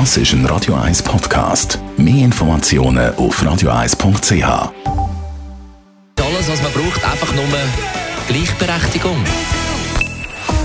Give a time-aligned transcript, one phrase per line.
[0.00, 1.78] Das ist ein Radio 1 Podcast.
[1.96, 4.42] Mehr Informationen auf radio1.ch.
[4.42, 7.44] Alles, was man braucht, einfach nur
[8.26, 9.16] Gleichberechtigung.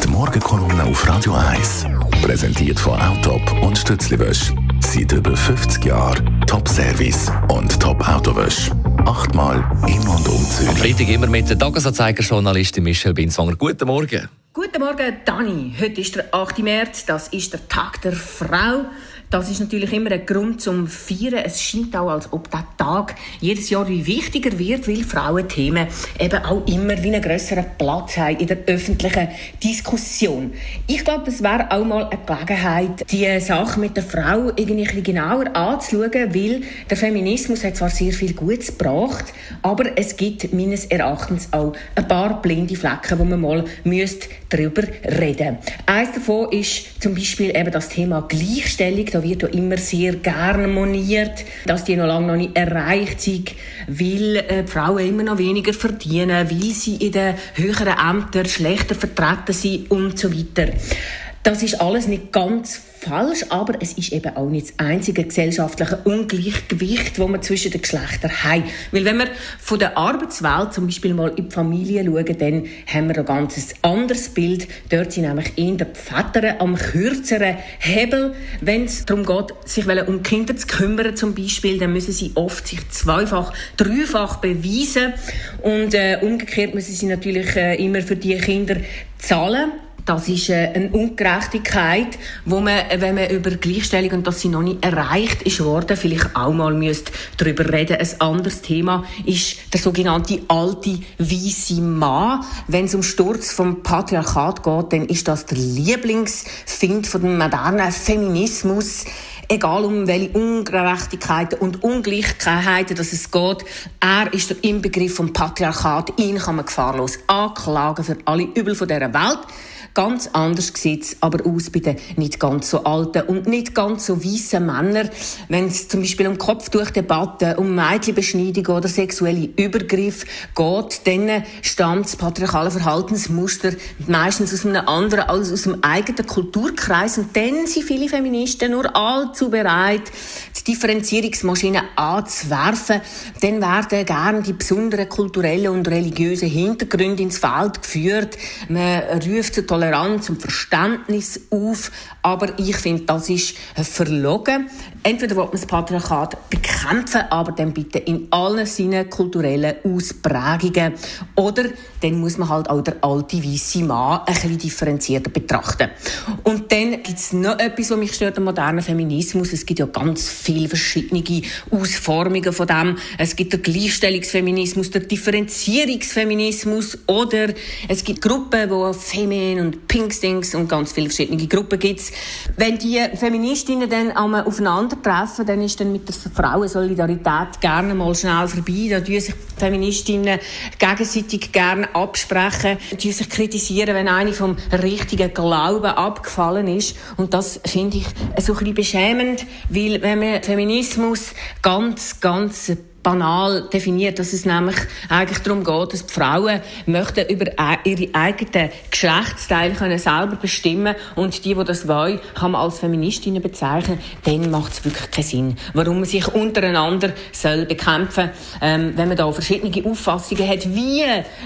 [0.03, 1.85] Die Morgenkolumne auf Radio 1.
[2.23, 4.51] Präsentiert von Autop und Stützliwösch.
[4.79, 8.71] Seit über 50 Jahren Top-Service und Top-Autowösch.
[9.05, 10.79] Achtmal in und um Am Zürich.
[10.79, 13.55] Freitag immer mit der Tagesanzeiger-Journalistin Michelle Binswanger.
[13.55, 14.27] Guten Morgen.
[14.51, 15.75] Guten Morgen, Dani.
[15.79, 16.57] Heute ist der 8.
[16.59, 18.85] März, das ist der Tag der Frau.
[19.31, 21.43] Das ist natürlich immer ein Grund zum Feiern.
[21.45, 25.85] Es scheint auch, als ob der Tag jedes Jahr wie wichtiger wird, weil Frauenthemen
[26.19, 29.27] eben auch immer wie einen grösseren Platz haben in der öffentlichen
[29.63, 30.51] Diskussion.
[30.87, 34.83] Ich glaube, das wäre auch mal eine Gelegenheit, die Sache mit der Frau irgendwie ein
[34.85, 39.25] bisschen genauer anzuschauen, weil der Feminismus hat zwar sehr viel Gutes gebracht,
[39.61, 44.81] aber es gibt meines Erachtens auch ein paar blinde Flecken, wo man mal müsste darüber
[45.03, 45.59] reden.
[45.85, 49.05] Eines davon ist zum Beispiel eben das Thema Gleichstellung.
[49.11, 53.51] Da wird ja immer sehr gerne moniert, dass die noch lange noch nicht erreicht sind,
[53.87, 58.95] weil äh, die Frauen immer noch weniger verdienen, weil sie in den höheren Ämtern schlechter
[58.95, 60.71] vertreten sind und so weiter.
[61.43, 65.97] Das ist alles nicht ganz falsch, aber es ist eben auch nicht das einzige gesellschaftliche
[66.03, 68.63] Ungleichgewicht, das wir zwischen den Geschlechtern haben.
[68.91, 69.27] Weil wenn wir
[69.59, 73.73] von der Arbeitswelt zum Beispiel mal in die Familie schauen, dann haben wir ein ganz
[73.81, 74.67] anderes Bild.
[74.89, 78.33] Dort sind nämlich eher die Väter am kürzeren Hebel.
[78.61, 82.67] Wenn es darum geht, sich um Kinder zu kümmern zum Beispiel, dann müssen sie oft
[82.67, 85.13] sich zweifach, dreifach beweisen.
[85.61, 88.77] Und äh, umgekehrt müssen sie natürlich äh, immer für die Kinder
[89.17, 89.71] zahlen.
[90.09, 94.63] Das ist äh, eine Ungerechtigkeit, wo man, wenn man über Gleichstellung und dass sie noch
[94.63, 97.97] nicht erreicht ist worden, vielleicht auch mal müsste darüber reden.
[97.97, 102.43] Ein anderes Thema ist der sogenannte alte weiße Mann.
[102.67, 107.91] Wenn es um Sturz vom Patriarchat geht, dann ist das der Lieblingsfind von dem modernen
[107.91, 109.05] Feminismus
[109.51, 113.65] egal um welche Ungerechtigkeiten und Ungleichheiten dass es geht.
[113.99, 116.19] Er ist der Inbegriff vom Patriarchat.
[116.19, 119.39] Ihn kann man gefahrlos anklagen für alle Übel von dieser Welt.
[119.93, 124.05] Ganz anders sieht es aber aus bei den nicht ganz so alten und nicht ganz
[124.05, 125.09] so weißen Männern.
[125.47, 132.15] Wenn es zum Beispiel um Kopftuchdebatten, um Mädchenbeschneidung oder sexuelle Übergriffe geht, dann stammt das
[132.15, 133.71] patriarchale Verhaltensmuster
[134.07, 137.17] meistens aus einem anderen als aus dem eigenen Kulturkreis.
[137.17, 140.03] Und dann sind viele Feministen nur allzu bereit,
[140.59, 143.01] die Differenzierungsmaschine anzuwerfen.
[143.41, 148.37] Dann werden gerne die besonderen kulturellen und religiösen Hintergründe ins Feld geführt.
[148.67, 151.91] Man ruft zur Toleranz und Verständnis auf.
[152.21, 154.69] Aber ich finde, das ist verlogen.
[155.01, 160.93] Entweder will man das Patriarchat bekämpfen, aber dann bitte in allen seinen kulturellen Ausprägungen.
[161.35, 161.65] Oder
[162.01, 165.89] dann muss man halt auch der alte weiße Mann ein bisschen differenzierter betrachten.
[166.43, 169.53] Und dann gibt es noch etwas, was mich stört am modernen Feminismus.
[169.53, 171.23] Es gibt ja ganz viele verschiedene
[171.71, 172.97] Ausformungen von dem.
[173.17, 177.47] Es gibt den Gleichstellungsfeminismus, den Differenzierungsfeminismus oder
[177.87, 182.03] es gibt Gruppen, wo Femin und Pinkstings und ganz viele verschiedene Gruppen gibt.
[182.55, 188.47] Wenn die Feministinnen dann einmal aufeinandertreffen, dann ist dann mit der Frauensolidarität gerne mal schnell
[188.47, 188.87] vorbei.
[188.91, 190.39] Da tun sich die Feministinnen
[190.77, 196.97] gegenseitig gerne absprechen, tun sich kritisieren, wenn eine vom richtigen Glauben abgefallen ist.
[197.17, 198.05] Und das finde ich
[198.39, 202.71] so ein bisschen beschämend, weil wenn man Feminismus ganz, ganz
[203.03, 204.75] banal definiert, dass es nämlich
[205.07, 207.45] eigentlich darum geht, dass die Frauen möchten über
[207.83, 213.41] ihre eigenen Geschlechtsteile können selber bestimmen und die, die das wollen, kann man als Feministinnen
[213.41, 215.55] bezeichnen, dann macht es wirklich keinen Sinn.
[215.73, 221.03] Warum man sich untereinander soll bekämpfen, ähm, wenn man da verschiedene Auffassungen hat, wie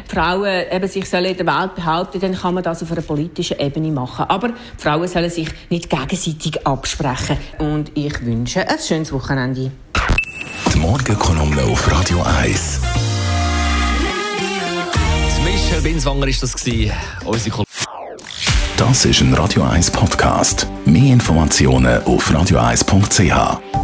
[0.08, 3.60] Frauen eben sich sollen in der Welt behaupten, dann kann man das auf einer politischen
[3.60, 4.26] Ebene machen.
[4.28, 7.38] Aber die Frauen sollen sich nicht gegenseitig absprechen.
[7.60, 9.72] Und ich wünsche ein schönes Wochenende.
[10.84, 12.82] Morgenkolumne auf Radio 1.
[15.38, 16.92] Die Michelle Binswanger ist das gewesen.
[17.24, 17.66] Unsere Kol
[18.76, 20.68] Das ist ein Radio 1 Podcast.
[20.84, 23.83] Mehr Informationen auf radio1.ch.